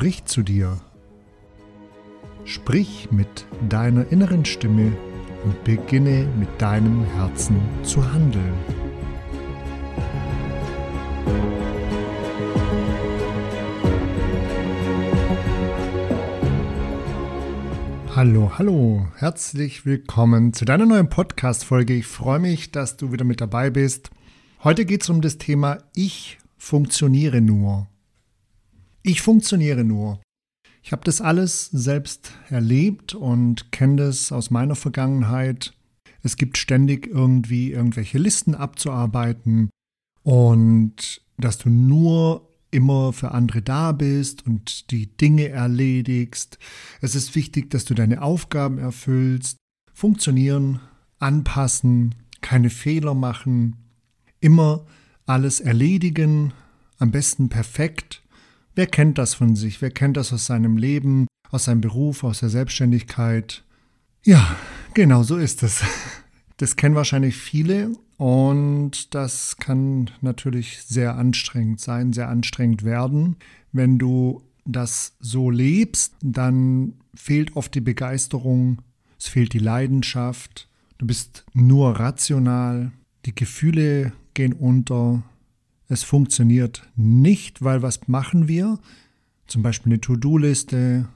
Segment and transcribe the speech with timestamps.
[0.00, 0.80] spricht zu dir.
[2.46, 4.96] Sprich mit deiner inneren Stimme
[5.44, 8.54] und beginne mit deinem Herzen zu handeln.
[18.16, 21.92] Hallo, hallo, herzlich willkommen zu deiner neuen Podcast-Folge.
[21.92, 24.08] Ich freue mich, dass du wieder mit dabei bist.
[24.64, 27.89] Heute geht es um das Thema Ich funktioniere nur.
[29.02, 30.20] Ich funktioniere nur.
[30.82, 35.74] Ich habe das alles selbst erlebt und kenne das aus meiner Vergangenheit.
[36.22, 39.70] Es gibt ständig irgendwie irgendwelche Listen abzuarbeiten
[40.22, 46.58] und dass du nur immer für andere da bist und die Dinge erledigst.
[47.00, 49.56] Es ist wichtig, dass du deine Aufgaben erfüllst,
[49.92, 50.80] funktionieren,
[51.18, 53.76] anpassen, keine Fehler machen,
[54.40, 54.86] immer
[55.26, 56.52] alles erledigen,
[56.98, 58.22] am besten perfekt.
[58.74, 59.82] Wer kennt das von sich?
[59.82, 63.64] Wer kennt das aus seinem Leben, aus seinem Beruf, aus der Selbstständigkeit?
[64.22, 64.56] Ja,
[64.94, 65.82] genau so ist es.
[66.56, 73.36] Das kennen wahrscheinlich viele und das kann natürlich sehr anstrengend sein, sehr anstrengend werden.
[73.72, 78.82] Wenn du das so lebst, dann fehlt oft die Begeisterung,
[79.18, 82.92] es fehlt die Leidenschaft, du bist nur rational,
[83.24, 85.22] die Gefühle gehen unter,
[85.90, 88.78] es funktioniert nicht, weil was machen wir?
[89.46, 91.08] Zum Beispiel eine To-Do-Liste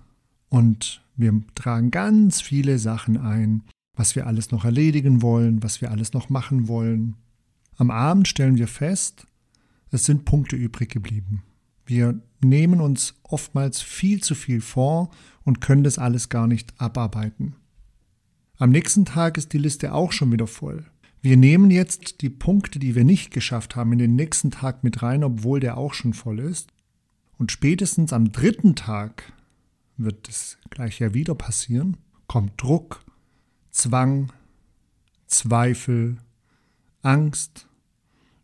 [0.50, 3.62] und wir tragen ganz viele Sachen ein
[3.96, 7.16] was wir alles noch erledigen wollen, was wir alles noch machen wollen.
[7.76, 9.26] Am Abend stellen wir fest,
[9.90, 11.42] es sind Punkte übrig geblieben.
[11.86, 15.10] Wir nehmen uns oftmals viel zu viel vor
[15.44, 17.56] und können das alles gar nicht abarbeiten.
[18.56, 20.84] Am nächsten Tag ist die Liste auch schon wieder voll.
[21.24, 25.02] Wir nehmen jetzt die Punkte, die wir nicht geschafft haben, in den nächsten Tag mit
[25.02, 26.68] rein, obwohl der auch schon voll ist.
[27.38, 29.32] Und spätestens am dritten Tag
[29.96, 33.02] wird das gleich ja wieder passieren, kommt Druck,
[33.70, 34.34] Zwang,
[35.26, 36.18] Zweifel,
[37.00, 37.68] Angst,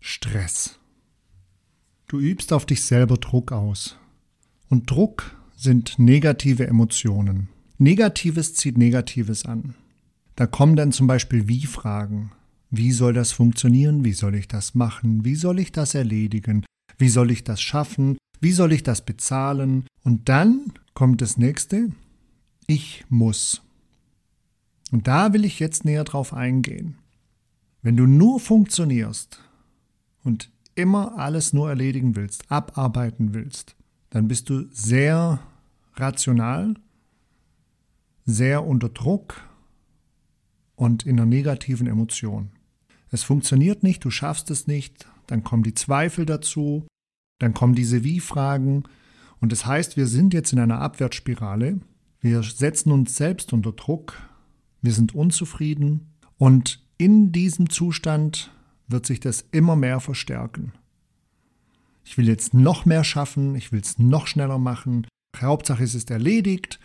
[0.01, 0.79] Stress.
[2.09, 3.99] Du übst auf dich selber Druck aus.
[4.71, 7.51] Und Druck sind negative Emotionen.
[7.77, 9.75] Negatives zieht Negatives an.
[10.35, 12.33] Da kommen dann zum Beispiel Wie-Fragen.
[12.71, 14.05] Wie soll das funktionieren?
[14.05, 15.25] Wie soll ich das machen?
[15.25, 16.65] Wie soll ich das erledigen?
[16.99, 18.17] Wie soll ich das schaffen?
[18.41, 19.87] Wie soll ich das bezahlen?
[20.05, 21.91] Und dann kommt das nächste.
[22.67, 23.63] Ich muss.
[24.93, 26.97] Und da will ich jetzt näher drauf eingehen.
[27.83, 29.41] Wenn du nur funktionierst
[30.23, 33.75] und immer alles nur erledigen willst, abarbeiten willst,
[34.11, 35.41] dann bist du sehr
[35.95, 36.75] rational,
[38.25, 39.43] sehr unter Druck
[40.77, 42.51] und in einer negativen Emotion.
[43.11, 46.87] Es funktioniert nicht, du schaffst es nicht, dann kommen die Zweifel dazu,
[47.39, 48.85] dann kommen diese Wie-Fragen
[49.41, 51.81] und das heißt, wir sind jetzt in einer Abwärtsspirale,
[52.21, 54.17] wir setzen uns selbst unter Druck,
[54.83, 58.53] wir sind unzufrieden und in diesem Zustand
[58.89, 60.73] wird sich das immer mehr verstärken.
[62.05, 65.07] Ich will jetzt noch mehr schaffen, ich will es noch schneller machen.
[65.37, 66.81] Hauptsache es ist erledigt.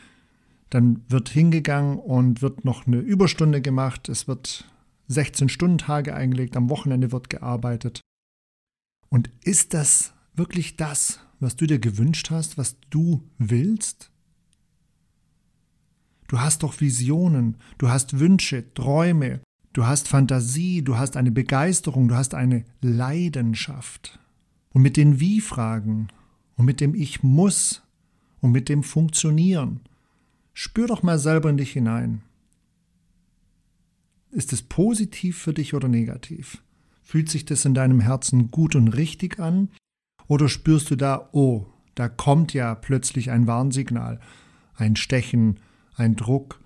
[0.69, 4.09] Dann wird hingegangen und wird noch eine Überstunde gemacht.
[4.09, 4.65] Es wird
[5.09, 8.01] 16-Stunden-Tage eingelegt, am Wochenende wird gearbeitet.
[9.09, 14.11] Und ist das wirklich das, was du dir gewünscht hast, was du willst?
[16.27, 19.41] Du hast doch Visionen, du hast Wünsche, Träume,
[19.73, 24.19] du hast Fantasie, du hast eine Begeisterung, du hast eine Leidenschaft.
[24.73, 26.07] Und mit den Wie-Fragen
[26.57, 27.83] und mit dem Ich muss
[28.41, 29.81] und mit dem Funktionieren,
[30.53, 32.21] spür doch mal selber in dich hinein.
[34.35, 36.61] Ist es positiv für dich oder negativ?
[37.01, 39.69] Fühlt sich das in deinem Herzen gut und richtig an?
[40.27, 44.19] Oder spürst du da, oh, da kommt ja plötzlich ein Warnsignal,
[44.75, 45.61] ein Stechen,
[45.95, 46.59] ein Druck.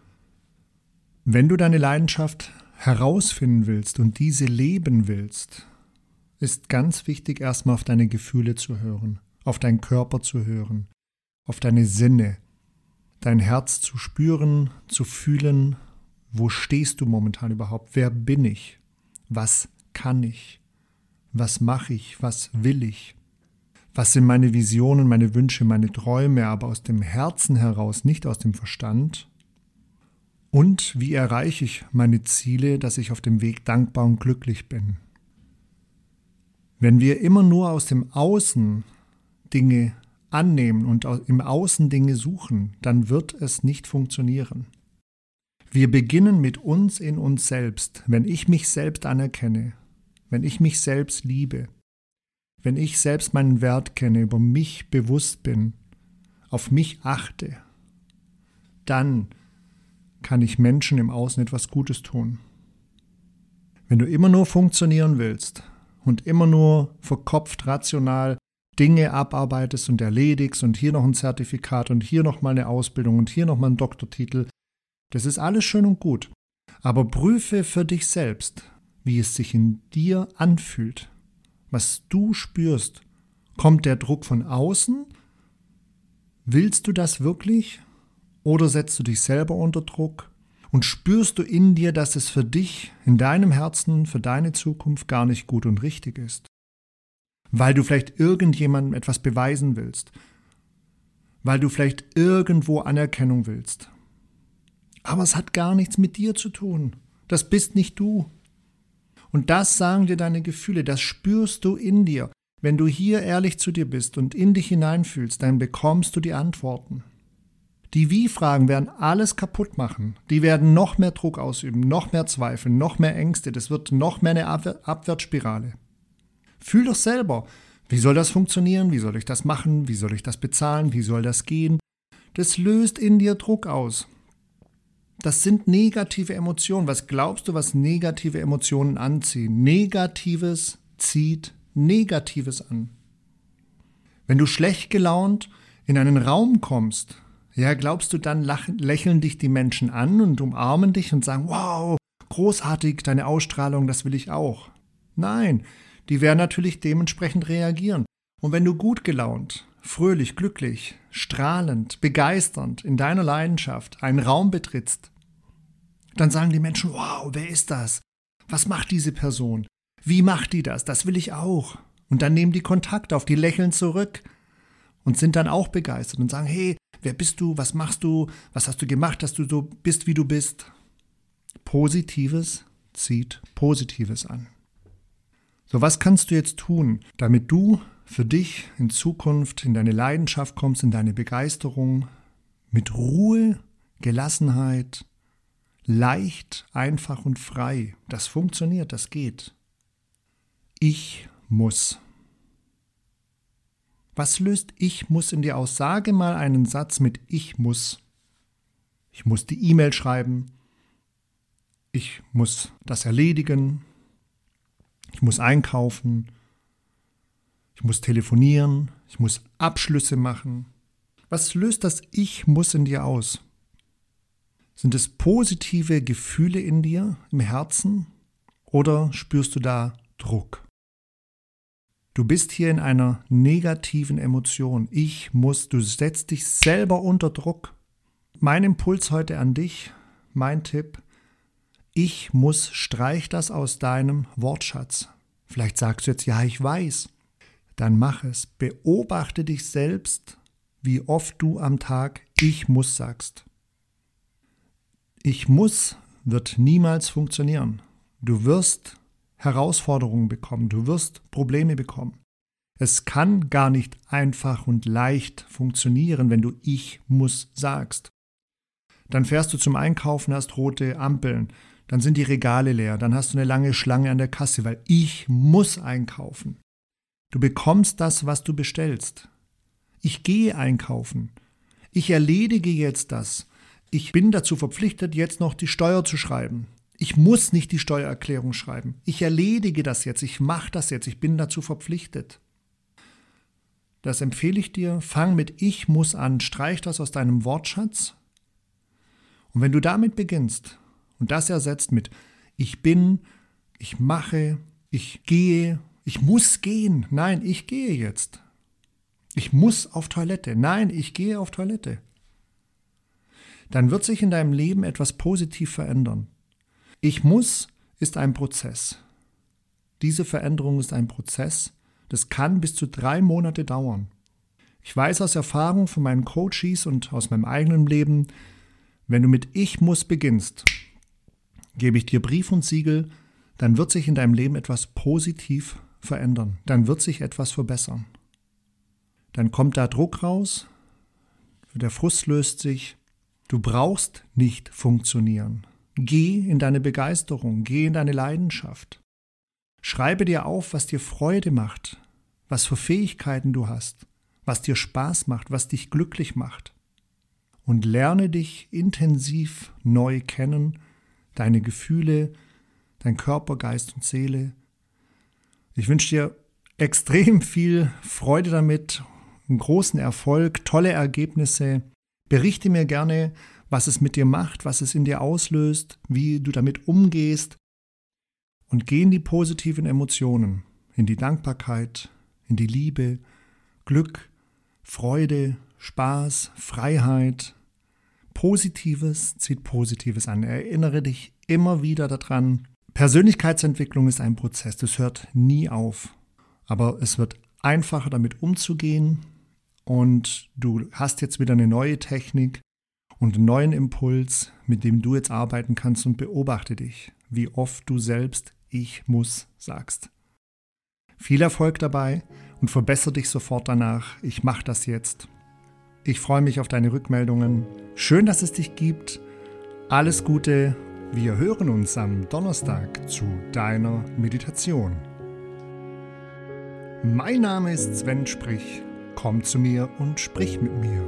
[1.25, 5.67] Wenn du deine Leidenschaft herausfinden willst und diese leben willst,
[6.39, 10.87] ist ganz wichtig, erstmal auf deine Gefühle zu hören, auf deinen Körper zu hören,
[11.45, 12.37] auf deine Sinne,
[13.19, 15.75] dein Herz zu spüren, zu fühlen,
[16.31, 18.79] wo stehst du momentan überhaupt, wer bin ich,
[19.29, 20.59] was kann ich,
[21.33, 23.15] was mache ich, was will ich.
[23.93, 28.37] Was sind meine Visionen, meine Wünsche, meine Träume, aber aus dem Herzen heraus, nicht aus
[28.37, 29.27] dem Verstand?
[30.51, 34.97] Und wie erreiche ich meine Ziele, dass ich auf dem Weg dankbar und glücklich bin?
[36.79, 38.83] Wenn wir immer nur aus dem Außen
[39.53, 39.93] Dinge
[40.29, 44.67] annehmen und im Außen Dinge suchen, dann wird es nicht funktionieren.
[45.71, 49.73] Wir beginnen mit uns in uns selbst, wenn ich mich selbst anerkenne,
[50.29, 51.67] wenn ich mich selbst liebe,
[52.61, 55.73] wenn ich selbst meinen Wert kenne, über mich bewusst bin,
[56.49, 57.57] auf mich achte,
[58.85, 59.27] dann
[60.23, 62.39] kann ich Menschen im Außen etwas Gutes tun.
[63.87, 65.63] Wenn du immer nur funktionieren willst
[66.03, 68.37] und immer nur verkopft rational
[68.79, 73.17] Dinge abarbeitest und erledigst und hier noch ein Zertifikat und hier noch mal eine Ausbildung
[73.17, 74.47] und hier noch mal einen Doktortitel,
[75.09, 76.31] das ist alles schön und gut.
[76.81, 78.63] Aber prüfe für dich selbst,
[79.03, 81.09] wie es sich in dir anfühlt,
[81.71, 83.01] was du spürst.
[83.57, 85.05] Kommt der Druck von außen?
[86.45, 87.81] Willst du das wirklich?
[88.43, 90.31] Oder setzt du dich selber unter Druck?
[90.71, 95.07] Und spürst du in dir, dass es für dich, in deinem Herzen, für deine Zukunft
[95.07, 96.45] gar nicht gut und richtig ist?
[97.51, 100.11] Weil du vielleicht irgendjemandem etwas beweisen willst.
[101.43, 103.89] Weil du vielleicht irgendwo Anerkennung willst.
[105.03, 106.95] Aber es hat gar nichts mit dir zu tun.
[107.27, 108.29] Das bist nicht du.
[109.31, 112.31] Und das sagen dir deine Gefühle, das spürst du in dir.
[112.61, 116.33] Wenn du hier ehrlich zu dir bist und in dich hineinfühlst, dann bekommst du die
[116.33, 117.03] Antworten.
[117.93, 120.15] Die Wie-Fragen werden alles kaputt machen.
[120.29, 123.51] Die werden noch mehr Druck ausüben, noch mehr Zweifel, noch mehr Ängste.
[123.51, 125.73] Das wird noch mehr eine Abwehr Abwärtsspirale.
[126.59, 127.47] Fühl doch selber,
[127.87, 128.91] wie soll das funktionieren?
[128.91, 129.87] Wie soll ich das machen?
[129.87, 130.93] Wie soll ich das bezahlen?
[130.93, 131.79] Wie soll das gehen?
[132.35, 134.07] Das löst in dir Druck aus.
[135.21, 136.87] Das sind negative Emotionen.
[136.87, 139.63] Was glaubst du, was negative Emotionen anziehen?
[139.63, 142.89] Negatives zieht Negatives an.
[144.27, 145.49] Wenn du schlecht gelaunt
[145.85, 147.17] in einen Raum kommst,
[147.55, 148.43] ja, glaubst du, dann
[148.77, 151.97] lächeln dich die Menschen an und umarmen dich und sagen, wow,
[152.29, 154.69] großartig, deine Ausstrahlung, das will ich auch.
[155.15, 155.63] Nein,
[156.07, 158.05] die werden natürlich dementsprechend reagieren.
[158.41, 165.11] Und wenn du gut gelaunt, fröhlich, glücklich, strahlend, begeisternd in deiner Leidenschaft einen Raum betrittst,
[166.15, 168.01] dann sagen die Menschen, wow, wer ist das?
[168.47, 169.67] Was macht diese Person?
[170.03, 170.85] Wie macht die das?
[170.85, 171.77] Das will ich auch.
[172.09, 174.23] Und dann nehmen die Kontakt auf, die lächeln zurück
[175.03, 177.57] und sind dann auch begeistert und sagen, hey, wer bist du?
[177.57, 178.27] Was machst du?
[178.53, 180.71] Was hast du gemacht, dass du so bist, wie du bist?
[181.65, 184.47] Positives zieht Positives an.
[185.65, 187.79] So, was kannst du jetzt tun, damit du
[188.09, 192.07] für dich in Zukunft in deine Leidenschaft kommst, in deine Begeisterung,
[192.71, 193.59] mit Ruhe,
[194.01, 195.05] Gelassenheit,
[195.85, 197.95] leicht, einfach und frei.
[198.07, 199.53] Das funktioniert, das geht.
[200.79, 201.99] Ich muss.
[204.15, 205.77] Was löst ich muss in dir aus?
[205.77, 207.99] Sage mal einen Satz mit ich muss.
[209.11, 210.47] Ich muss die E-Mail schreiben.
[211.91, 213.85] Ich muss das erledigen.
[215.13, 216.31] Ich muss einkaufen.
[217.79, 218.91] Ich muss telefonieren.
[219.07, 220.65] Ich muss Abschlüsse machen.
[221.29, 223.39] Was löst das Ich muss in dir aus?
[224.75, 228.07] Sind es positive Gefühle in dir, im Herzen?
[228.65, 230.67] Oder spürst du da Druck?
[232.13, 234.89] Du bist hier in einer negativen Emotion.
[234.91, 237.73] Ich muss, du setzt dich selber unter Druck.
[238.39, 239.93] Mein Impuls heute an dich,
[240.33, 241.01] mein Tipp,
[241.93, 245.07] ich muss, streich das aus deinem Wortschatz.
[245.45, 247.07] Vielleicht sagst du jetzt, ja, ich weiß.
[247.79, 248.45] Dann mach es.
[248.45, 250.37] Beobachte dich selbst,
[250.81, 253.45] wie oft du am Tag ich muss sagst.
[255.23, 255.95] Ich muss
[256.25, 257.81] wird niemals funktionieren.
[258.21, 258.97] Du wirst
[259.37, 262.17] Herausforderungen bekommen, du wirst Probleme bekommen.
[262.79, 268.09] Es kann gar nicht einfach und leicht funktionieren, wenn du ich muss sagst.
[269.09, 271.53] Dann fährst du zum Einkaufen, hast rote Ampeln,
[271.87, 274.81] dann sind die Regale leer, dann hast du eine lange Schlange an der Kasse, weil
[274.85, 276.57] ich muss einkaufen.
[277.31, 279.27] Du bekommst das, was du bestellst.
[280.01, 281.31] Ich gehe einkaufen.
[281.91, 283.47] Ich erledige jetzt das.
[283.91, 286.67] Ich bin dazu verpflichtet, jetzt noch die Steuer zu schreiben.
[286.97, 288.95] Ich muss nicht die Steuererklärung schreiben.
[289.05, 290.21] Ich erledige das jetzt.
[290.21, 291.07] Ich mache das jetzt.
[291.07, 292.39] Ich bin dazu verpflichtet.
[294.01, 295.01] Das empfehle ich dir.
[295.01, 296.39] Fang mit Ich muss an.
[296.39, 298.15] Streich das aus deinem Wortschatz.
[299.53, 300.77] Und wenn du damit beginnst
[301.19, 302.09] und das ersetzt mit
[302.55, 303.19] Ich bin,
[303.77, 304.57] ich mache,
[304.91, 305.79] ich gehe,
[306.09, 307.05] ich muss gehen.
[307.11, 308.41] Nein, ich gehe jetzt.
[309.35, 310.55] Ich muss auf Toilette.
[310.55, 311.99] Nein, ich gehe auf Toilette.
[313.69, 316.25] Dann wird sich in deinem Leben etwas positiv verändern.
[316.99, 317.67] Ich muss
[317.99, 318.97] ist ein Prozess.
[320.01, 321.73] Diese Veränderung ist ein Prozess.
[322.07, 324.07] Das kann bis zu drei Monate dauern.
[324.81, 328.25] Ich weiß aus Erfahrung von meinen Coaches und aus meinem eigenen Leben,
[329.07, 330.65] wenn du mit Ich muss beginnst,
[331.77, 333.11] gebe ich dir Brief und Siegel,
[333.57, 336.57] dann wird sich in deinem Leben etwas positiv verändern.
[336.65, 338.05] Dann wird sich etwas verbessern.
[339.33, 340.67] Dann kommt da Druck raus,
[341.73, 342.97] der Frust löst sich.
[343.47, 345.65] Du brauchst nicht funktionieren.
[345.95, 349.01] Geh in deine Begeisterung, geh in deine Leidenschaft.
[349.81, 351.97] Schreibe dir auf, was dir Freude macht,
[352.47, 354.07] was für Fähigkeiten du hast,
[354.45, 356.73] was dir Spaß macht, was dich glücklich macht.
[357.65, 360.79] Und lerne dich intensiv neu kennen,
[361.35, 362.33] deine Gefühle,
[362.99, 364.53] dein Körper, Geist und Seele.
[365.75, 366.35] Ich wünsche dir
[366.77, 369.03] extrem viel Freude damit,
[369.47, 371.81] einen großen Erfolg, tolle Ergebnisse.
[372.29, 373.33] Berichte mir gerne,
[373.69, 377.57] was es mit dir macht, was es in dir auslöst, wie du damit umgehst.
[378.67, 380.63] Und geh in die positiven Emotionen,
[380.95, 382.09] in die Dankbarkeit,
[382.47, 383.19] in die Liebe,
[383.85, 384.29] Glück,
[384.83, 387.55] Freude, Spaß, Freiheit.
[388.33, 390.43] Positives zieht Positives an.
[390.43, 392.67] Erinnere dich immer wieder daran.
[392.93, 396.15] Persönlichkeitsentwicklung ist ein Prozess, das hört nie auf.
[396.65, 399.19] Aber es wird einfacher damit umzugehen
[399.83, 402.61] und du hast jetzt wieder eine neue Technik
[403.17, 407.89] und einen neuen Impuls, mit dem du jetzt arbeiten kannst und beobachte dich, wie oft
[407.89, 410.09] du selbst ich muss sagst.
[411.17, 412.23] Viel Erfolg dabei
[412.61, 414.21] und verbessere dich sofort danach.
[414.21, 415.27] Ich mache das jetzt.
[416.03, 417.65] Ich freue mich auf deine Rückmeldungen.
[417.95, 419.19] Schön, dass es dich gibt.
[419.89, 420.75] Alles Gute.
[421.11, 424.95] Wir hören uns am Donnerstag zu deiner Meditation.
[427.01, 428.83] Mein Name ist Sven Sprich.
[429.15, 431.07] Komm zu mir und sprich mit mir.